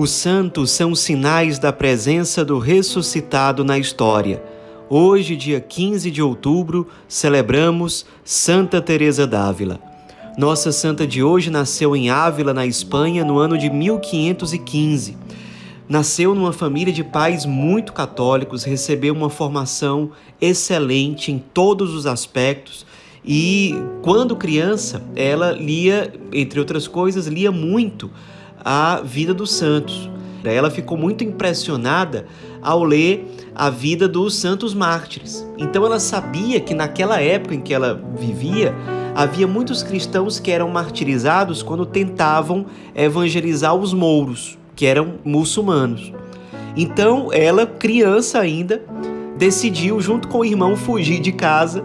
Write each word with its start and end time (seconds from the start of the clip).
Os 0.00 0.12
santos 0.12 0.70
são 0.70 0.94
sinais 0.94 1.58
da 1.58 1.70
presença 1.74 2.42
do 2.42 2.58
ressuscitado 2.58 3.62
na 3.62 3.78
história. 3.78 4.42
Hoje, 4.88 5.36
dia 5.36 5.60
15 5.60 6.10
de 6.10 6.22
outubro, 6.22 6.88
celebramos 7.06 8.06
Santa 8.24 8.80
Teresa 8.80 9.26
d'Ávila. 9.26 9.78
Nossa 10.38 10.72
santa 10.72 11.06
de 11.06 11.22
hoje 11.22 11.50
nasceu 11.50 11.94
em 11.94 12.08
Ávila, 12.08 12.54
na 12.54 12.64
Espanha, 12.64 13.26
no 13.26 13.38
ano 13.38 13.58
de 13.58 13.68
1515. 13.68 15.18
Nasceu 15.86 16.34
numa 16.34 16.54
família 16.54 16.94
de 16.94 17.04
pais 17.04 17.44
muito 17.44 17.92
católicos, 17.92 18.64
recebeu 18.64 19.12
uma 19.12 19.28
formação 19.28 20.12
excelente 20.40 21.30
em 21.30 21.38
todos 21.38 21.92
os 21.92 22.06
aspectos 22.06 22.86
e, 23.22 23.74
quando 24.00 24.34
criança, 24.34 25.02
ela 25.14 25.52
lia, 25.52 26.10
entre 26.32 26.58
outras 26.58 26.88
coisas, 26.88 27.26
lia 27.26 27.52
muito 27.52 28.10
a 28.64 29.00
vida 29.02 29.34
dos 29.34 29.52
santos. 29.52 30.10
Ela 30.44 30.70
ficou 30.70 30.96
muito 30.96 31.22
impressionada 31.22 32.26
ao 32.62 32.82
ler 32.82 33.26
a 33.54 33.68
vida 33.68 34.08
dos 34.08 34.34
santos 34.34 34.74
mártires. 34.74 35.46
Então 35.58 35.84
ela 35.84 36.00
sabia 36.00 36.60
que 36.60 36.74
naquela 36.74 37.20
época 37.20 37.54
em 37.54 37.60
que 37.60 37.74
ela 37.74 38.00
vivia, 38.16 38.74
havia 39.14 39.46
muitos 39.46 39.82
cristãos 39.82 40.38
que 40.38 40.50
eram 40.50 40.70
martirizados 40.70 41.62
quando 41.62 41.84
tentavam 41.84 42.66
evangelizar 42.94 43.74
os 43.74 43.92
mouros, 43.92 44.58
que 44.74 44.86
eram 44.86 45.14
muçulmanos. 45.24 46.12
Então 46.76 47.28
ela, 47.32 47.66
criança 47.66 48.38
ainda, 48.38 48.82
decidiu, 49.36 50.00
junto 50.00 50.28
com 50.28 50.38
o 50.38 50.44
irmão, 50.44 50.76
fugir 50.76 51.20
de 51.20 51.32
casa 51.32 51.84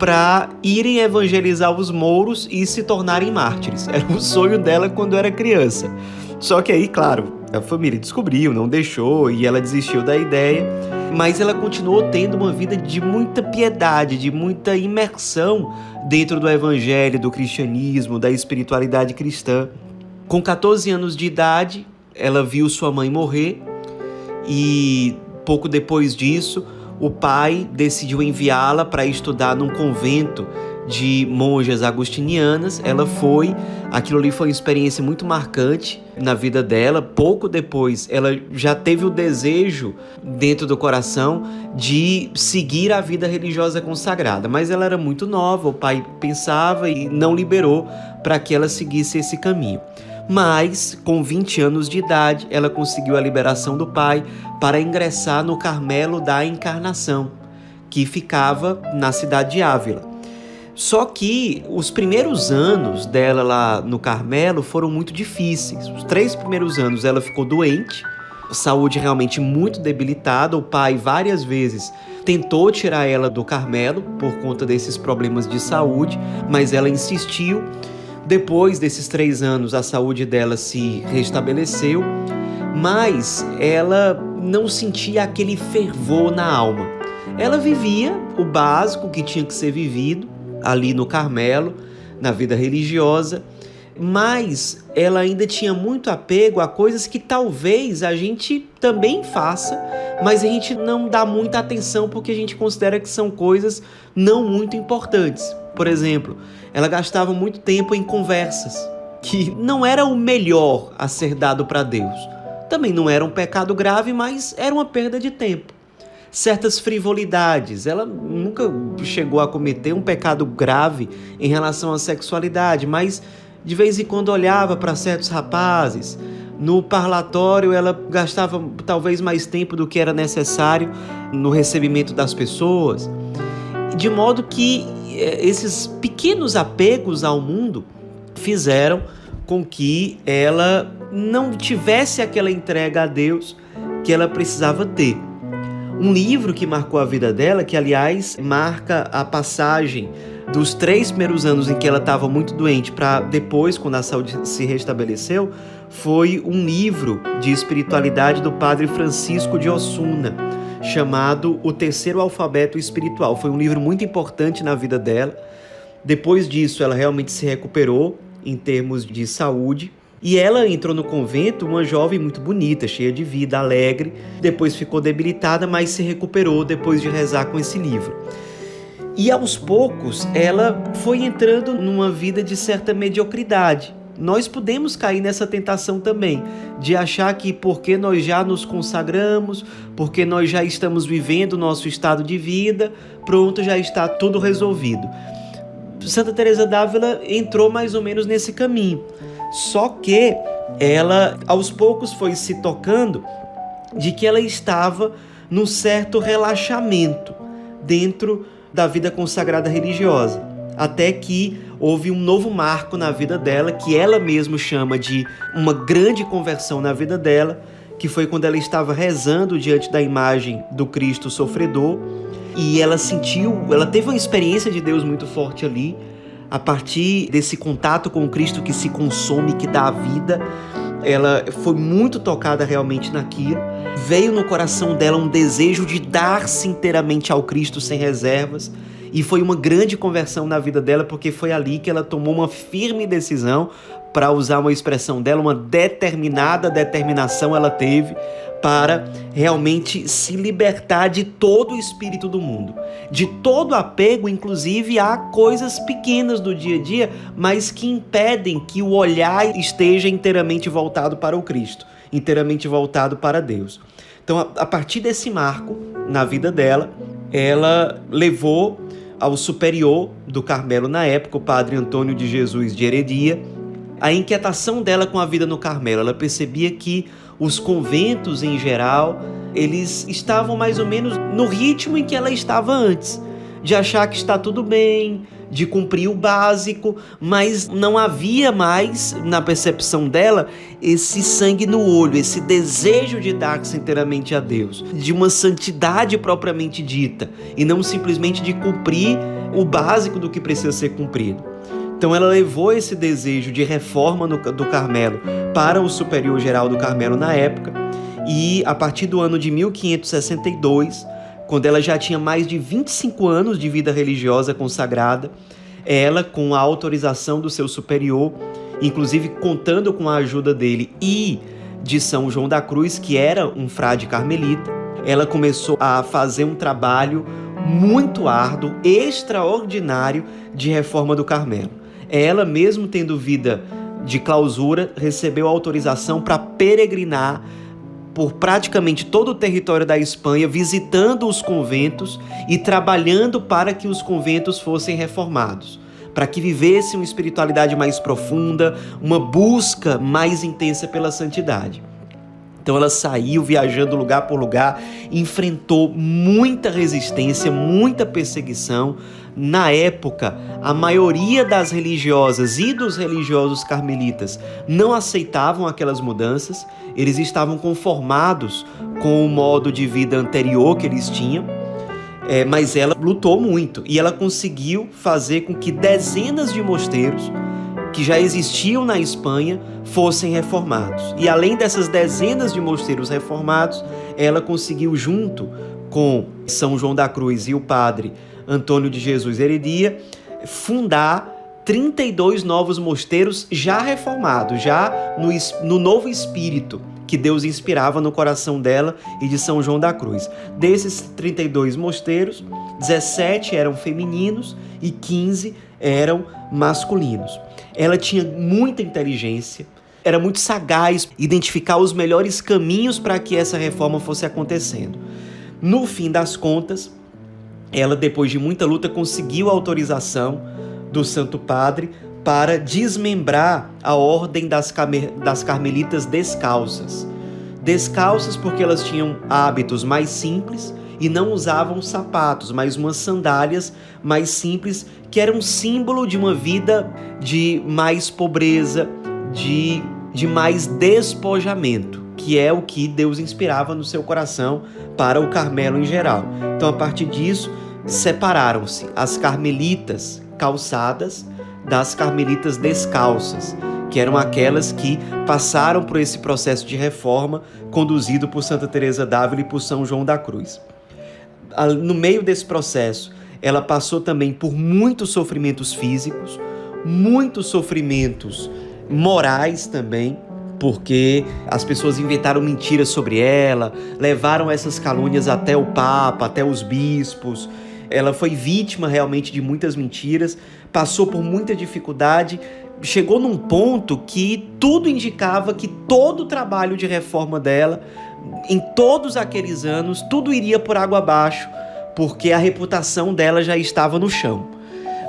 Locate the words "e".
2.50-2.64, 9.30-9.44, 24.48-25.14, 46.90-47.08, 170.22-170.38, 179.16-179.30, 222.56-222.80, 239.12-239.22, 297.56-297.64, 308.26-308.62, 321.02-321.40, 342.48-342.58, 362.58-362.74, 373.86-373.98, 381.16-381.30, 387.48-387.54, 399.20-399.28, 404.82-404.90, 430.98-431.08, 459.40-459.44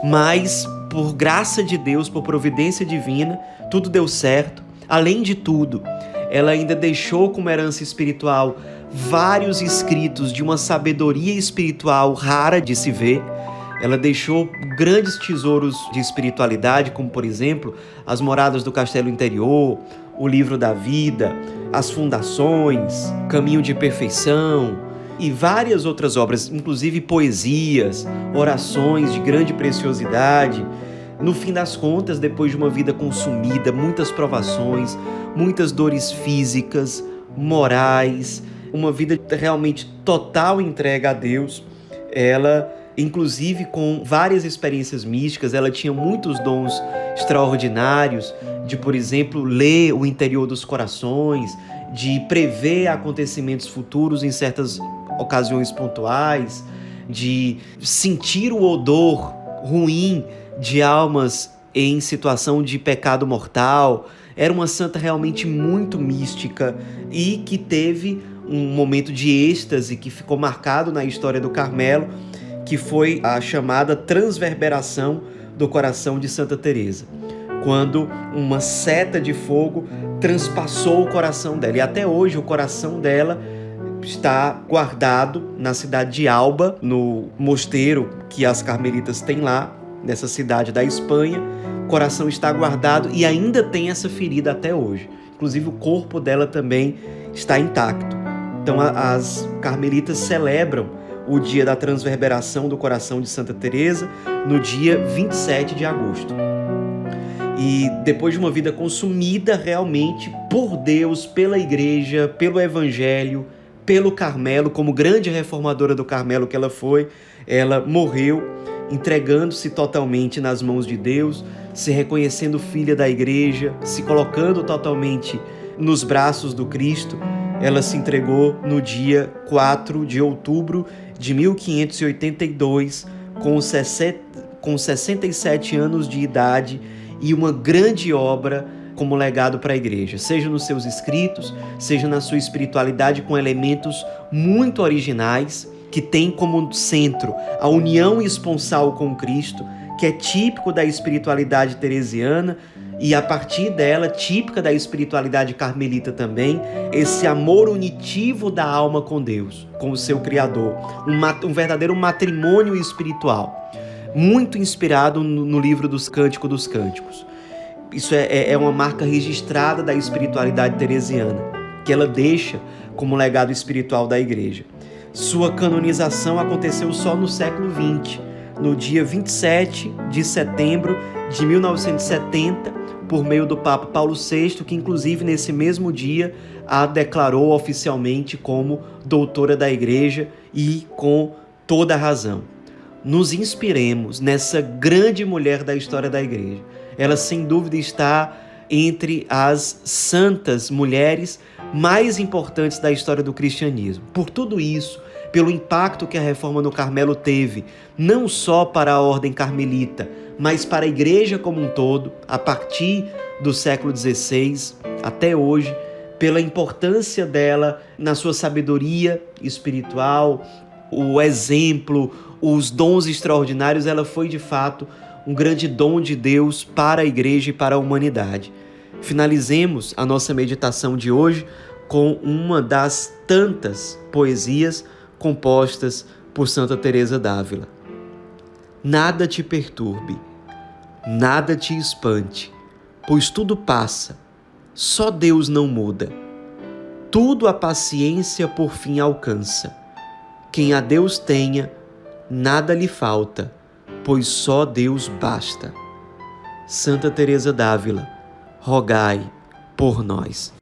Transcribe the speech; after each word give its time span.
Mas, 0.01 0.65
por 0.89 1.13
graça 1.13 1.61
de 1.61 1.77
Deus, 1.77 2.07
por 2.07 2.23
providência 2.23 2.85
divina, 2.85 3.37
tudo 3.69 3.89
deu 3.89 4.07
certo 4.07 4.70
Além 4.91 5.21
de 5.21 5.35
tudo, 5.35 5.81
ela 6.29 6.51
ainda 6.51 6.75
deixou 6.75 7.29
como 7.29 7.49
herança 7.49 7.81
espiritual 7.81 8.57
vários 8.91 9.61
escritos 9.61 10.33
de 10.33 10.43
uma 10.43 10.57
sabedoria 10.57 11.33
espiritual 11.33 12.13
rara 12.13 12.59
de 12.59 12.75
se 12.75 12.91
ver. 12.91 13.23
Ela 13.81 13.97
deixou 13.97 14.49
grandes 14.77 15.17
tesouros 15.17 15.77
de 15.93 15.99
espiritualidade, 16.01 16.91
como 16.91 17.09
por 17.09 17.23
exemplo, 17.23 17.73
As 18.05 18.19
Moradas 18.19 18.65
do 18.65 18.71
Castelo 18.73 19.07
Interior, 19.07 19.79
O 20.19 20.27
Livro 20.27 20.57
da 20.57 20.73
Vida, 20.73 21.33
As 21.71 21.89
Fundações, 21.89 23.13
Caminho 23.29 23.61
de 23.61 23.73
Perfeição 23.73 24.77
e 25.17 25.31
várias 25.31 25.85
outras 25.85 26.17
obras, 26.17 26.51
inclusive 26.51 26.99
poesias, 26.99 28.05
orações 28.35 29.13
de 29.13 29.21
grande 29.21 29.53
preciosidade 29.53 30.65
no 31.21 31.33
fim 31.33 31.53
das 31.53 31.75
contas, 31.75 32.19
depois 32.19 32.51
de 32.51 32.57
uma 32.57 32.69
vida 32.69 32.93
consumida, 32.93 33.71
muitas 33.71 34.11
provações, 34.11 34.97
muitas 35.35 35.71
dores 35.71 36.11
físicas, 36.11 37.03
morais, 37.37 38.43
uma 38.73 38.91
vida 38.91 39.19
realmente 39.35 39.85
total 40.03 40.59
entrega 40.59 41.11
a 41.11 41.13
Deus, 41.13 41.63
ela, 42.11 42.73
inclusive 42.97 43.65
com 43.65 44.01
várias 44.03 44.43
experiências 44.45 45.05
místicas, 45.05 45.53
ela 45.53 45.69
tinha 45.69 45.93
muitos 45.93 46.39
dons 46.39 46.81
extraordinários, 47.15 48.33
de, 48.65 48.77
por 48.77 48.95
exemplo, 48.95 49.43
ler 49.43 49.93
o 49.93 50.05
interior 50.05 50.47
dos 50.47 50.65
corações, 50.65 51.51
de 51.93 52.19
prever 52.27 52.87
acontecimentos 52.87 53.67
futuros 53.67 54.23
em 54.23 54.31
certas 54.31 54.79
ocasiões 55.19 55.71
pontuais, 55.71 56.63
de 57.09 57.57
sentir 57.79 58.53
o 58.53 58.61
odor 58.63 59.33
ruim 59.63 60.23
de 60.59 60.81
almas 60.81 61.51
em 61.73 61.99
situação 61.99 62.61
de 62.61 62.77
pecado 62.77 63.25
mortal. 63.25 64.09
Era 64.35 64.51
uma 64.51 64.67
santa 64.67 64.99
realmente 64.99 65.45
muito 65.47 65.97
mística 65.97 66.75
e 67.09 67.37
que 67.45 67.57
teve 67.57 68.21
um 68.47 68.73
momento 68.73 69.11
de 69.11 69.29
êxtase 69.29 69.95
que 69.95 70.09
ficou 70.09 70.37
marcado 70.37 70.91
na 70.91 71.05
história 71.05 71.39
do 71.39 71.49
Carmelo, 71.49 72.09
que 72.65 72.77
foi 72.77 73.19
a 73.23 73.39
chamada 73.39 73.95
transverberação 73.95 75.21
do 75.57 75.67
coração 75.67 76.19
de 76.19 76.27
Santa 76.27 76.57
Teresa, 76.57 77.05
quando 77.63 78.09
uma 78.33 78.59
seta 78.59 79.21
de 79.21 79.33
fogo 79.33 79.87
transpassou 80.19 81.03
o 81.03 81.07
coração 81.09 81.57
dela. 81.57 81.77
E 81.77 81.81
até 81.81 82.05
hoje 82.05 82.37
o 82.37 82.41
coração 82.41 82.99
dela 82.99 83.39
está 84.01 84.51
guardado 84.67 85.53
na 85.57 85.73
cidade 85.73 86.11
de 86.11 86.27
Alba, 86.27 86.77
no 86.81 87.29
mosteiro 87.37 88.09
que 88.29 88.45
as 88.45 88.61
carmelitas 88.61 89.21
têm 89.21 89.41
lá, 89.41 89.75
nessa 90.03 90.27
cidade 90.27 90.71
da 90.71 90.83
Espanha. 90.83 91.41
O 91.85 91.87
coração 91.87 92.29
está 92.29 92.51
guardado 92.51 93.09
e 93.11 93.25
ainda 93.25 93.63
tem 93.63 93.89
essa 93.89 94.09
ferida 94.09 94.51
até 94.51 94.73
hoje. 94.73 95.09
Inclusive 95.35 95.69
o 95.69 95.73
corpo 95.73 96.19
dela 96.19 96.47
também 96.47 96.97
está 97.33 97.57
intacto. 97.59 98.15
Então 98.61 98.79
as 98.79 99.47
carmelitas 99.61 100.17
celebram 100.19 100.89
o 101.27 101.39
dia 101.39 101.65
da 101.65 101.75
transverberação 101.75 102.67
do 102.67 102.77
coração 102.77 103.21
de 103.21 103.29
Santa 103.29 103.53
Teresa 103.53 104.09
no 104.47 104.59
dia 104.59 104.97
27 104.97 105.75
de 105.75 105.85
agosto. 105.85 106.33
E 107.57 107.89
depois 108.03 108.33
de 108.33 108.39
uma 108.39 108.49
vida 108.49 108.71
consumida 108.71 109.55
realmente 109.55 110.31
por 110.49 110.77
Deus, 110.77 111.25
pela 111.25 111.57
igreja, 111.57 112.27
pelo 112.27 112.59
evangelho, 112.59 113.45
pelo 113.85 114.11
Carmelo, 114.11 114.69
como 114.69 114.93
grande 114.93 115.29
reformadora 115.29 115.93
do 115.93 116.05
Carmelo 116.05 116.47
que 116.47 116.55
ela 116.55 116.69
foi, 116.69 117.07
ela 117.45 117.79
morreu 117.79 118.43
entregando-se 118.91 119.69
totalmente 119.69 120.41
nas 120.41 120.61
mãos 120.61 120.85
de 120.85 120.97
Deus, 120.97 121.43
se 121.73 121.91
reconhecendo 121.91 122.59
filha 122.59 122.95
da 122.95 123.09
igreja, 123.09 123.73
se 123.83 124.03
colocando 124.03 124.63
totalmente 124.63 125.39
nos 125.77 126.03
braços 126.03 126.53
do 126.53 126.65
Cristo. 126.65 127.17
Ela 127.61 127.81
se 127.81 127.95
entregou 127.95 128.55
no 128.63 128.81
dia 128.81 129.31
4 129.47 130.05
de 130.05 130.21
outubro 130.21 130.85
de 131.17 131.33
1582, 131.33 133.07
com, 133.35 133.59
com 134.59 134.77
67 134.77 135.75
anos 135.75 136.07
de 136.09 136.19
idade 136.19 136.81
e 137.21 137.33
uma 137.33 137.51
grande 137.51 138.11
obra 138.11 138.67
como 138.95 139.15
legado 139.15 139.59
para 139.59 139.73
a 139.73 139.75
igreja, 139.75 140.17
seja 140.17 140.49
nos 140.49 140.65
seus 140.65 140.85
escritos, 140.85 141.53
seja 141.79 142.07
na 142.07 142.19
sua 142.19 142.37
espiritualidade 142.37 143.21
com 143.21 143.37
elementos 143.37 144.05
muito 144.31 144.81
originais 144.81 145.67
que 145.91 146.01
tem 146.01 146.31
como 146.31 146.71
centro 146.73 147.35
a 147.59 147.67
união 147.67 148.21
esponsal 148.21 148.93
com 148.93 149.15
Cristo, 149.15 149.65
que 149.99 150.05
é 150.05 150.11
típico 150.11 150.71
da 150.71 150.83
espiritualidade 150.83 151.75
teresiana 151.75 152.57
e 152.99 153.15
a 153.15 153.21
partir 153.21 153.71
dela, 153.71 154.07
típica 154.07 154.61
da 154.61 154.71
espiritualidade 154.71 155.55
carmelita 155.55 156.11
também, 156.11 156.61
esse 156.93 157.25
amor 157.25 157.67
unitivo 157.67 158.51
da 158.51 158.63
alma 158.63 159.01
com 159.01 159.19
Deus, 159.19 159.67
com 159.79 159.89
o 159.89 159.97
seu 159.97 160.19
Criador, 160.19 160.75
um, 161.07 161.47
um 161.47 161.51
verdadeiro 161.51 161.95
matrimônio 161.95 162.75
espiritual, 162.75 163.71
muito 164.13 164.55
inspirado 164.57 165.23
no, 165.23 165.45
no 165.45 165.59
livro 165.59 165.87
dos 165.87 166.07
Cânticos 166.07 166.47
dos 166.47 166.67
Cânticos. 166.67 167.25
Isso 167.91 168.13
é, 168.13 168.27
é, 168.27 168.51
é 168.51 168.57
uma 168.57 168.71
marca 168.71 169.03
registrada 169.03 169.81
da 169.81 169.95
espiritualidade 169.95 170.77
teresiana, 170.77 171.41
que 171.83 171.91
ela 171.91 172.05
deixa 172.05 172.59
como 172.95 173.15
legado 173.15 173.51
espiritual 173.51 174.07
da 174.07 174.19
igreja. 174.19 174.63
Sua 175.13 175.51
canonização 175.51 176.39
aconteceu 176.39 176.93
só 176.93 177.17
no 177.17 177.27
século 177.27 177.69
XX, 177.69 178.21
no 178.61 178.73
dia 178.77 179.03
27 179.03 179.91
de 180.09 180.23
setembro 180.23 180.97
de 181.29 181.45
1970, 181.45 182.71
por 183.09 183.21
meio 183.21 183.45
do 183.45 183.57
Papa 183.57 183.87
Paulo 183.87 184.13
VI, 184.15 184.63
que 184.65 184.73
inclusive 184.73 185.25
nesse 185.25 185.51
mesmo 185.51 185.91
dia 185.91 186.33
a 186.65 186.85
declarou 186.85 187.51
oficialmente 187.51 188.37
como 188.37 188.83
doutora 189.03 189.57
da 189.57 189.69
Igreja 189.69 190.29
e 190.53 190.87
com 190.95 191.35
toda 191.67 191.95
a 191.95 191.97
razão. 191.97 192.43
Nos 193.03 193.33
inspiremos 193.33 194.21
nessa 194.21 194.61
grande 194.61 195.25
mulher 195.25 195.61
da 195.61 195.75
história 195.75 196.09
da 196.09 196.21
Igreja. 196.21 196.61
Ela 196.97 197.17
sem 197.17 197.43
dúvida 197.43 197.75
está 197.75 198.33
entre 198.71 199.27
as 199.29 199.81
santas 199.83 200.71
mulheres 200.71 201.39
mais 201.73 202.17
importantes 202.17 202.79
da 202.79 202.89
história 202.89 203.21
do 203.21 203.33
cristianismo. 203.33 204.05
Por 204.13 204.29
tudo 204.29 204.59
isso, 204.59 205.01
pelo 205.31 205.51
impacto 205.51 206.07
que 206.07 206.17
a 206.17 206.21
reforma 206.21 206.61
no 206.61 206.71
Carmelo 206.71 207.13
teve, 207.13 207.65
não 207.97 208.27
só 208.29 208.63
para 208.63 208.93
a 208.93 209.01
ordem 209.01 209.33
carmelita, 209.33 210.09
mas 210.39 210.63
para 210.63 210.85
a 210.85 210.87
igreja 210.87 211.37
como 211.37 211.61
um 211.61 211.67
todo, 211.67 212.13
a 212.27 212.39
partir 212.39 213.05
do 213.41 213.53
século 213.53 213.95
XVI 213.95 214.73
até 215.03 215.35
hoje, 215.35 215.75
pela 216.17 216.39
importância 216.39 217.25
dela 217.25 217.81
na 217.97 218.15
sua 218.15 218.33
sabedoria 218.33 219.21
espiritual, 219.41 220.45
o 220.91 221.21
exemplo, 221.21 222.11
os 222.41 222.69
dons 222.69 223.07
extraordinários, 223.07 223.85
ela 223.85 224.05
foi 224.05 224.27
de 224.27 224.39
fato 224.39 224.87
um 225.25 225.33
grande 225.33 225.67
dom 225.67 226.01
de 226.01 226.15
Deus 226.15 226.63
para 226.63 227.01
a 227.01 227.05
igreja 227.05 227.51
e 227.51 227.53
para 227.53 227.75
a 227.75 227.79
humanidade. 227.79 228.51
Finalizemos 229.01 229.93
a 229.97 230.05
nossa 230.05 230.33
meditação 230.33 230.95
de 230.95 231.11
hoje 231.11 231.45
com 231.87 232.13
uma 232.23 232.61
das 232.61 233.13
tantas 233.27 233.99
poesias 234.11 234.85
compostas 235.19 236.05
por 236.33 236.47
Santa 236.47 236.77
Teresa 236.77 237.19
d'Ávila. 237.19 237.67
Nada 238.83 239.27
te 239.27 239.43
perturbe, 239.43 240.17
nada 241.05 241.55
te 241.55 241.77
espante, 241.77 242.51
pois 243.07 243.29
tudo 243.29 243.55
passa, 243.55 244.17
só 244.73 245.11
Deus 245.11 245.49
não 245.49 245.67
muda. 245.67 246.11
Tudo 247.11 247.47
a 247.47 247.53
paciência 247.53 248.47
por 248.47 248.71
fim 248.71 248.99
alcança. 248.99 249.75
Quem 250.51 250.73
a 250.73 250.79
Deus 250.79 251.19
tenha, 251.19 251.71
nada 252.29 252.73
lhe 252.73 252.87
falta, 252.87 253.53
pois 254.03 254.27
só 254.27 254.65
Deus 254.65 255.07
basta. 255.07 255.73
Santa 256.67 257.11
Teresa 257.11 257.51
d'Ávila, 257.51 258.07
rogai 258.61 259.31
por 259.75 260.03
nós. 260.03 260.53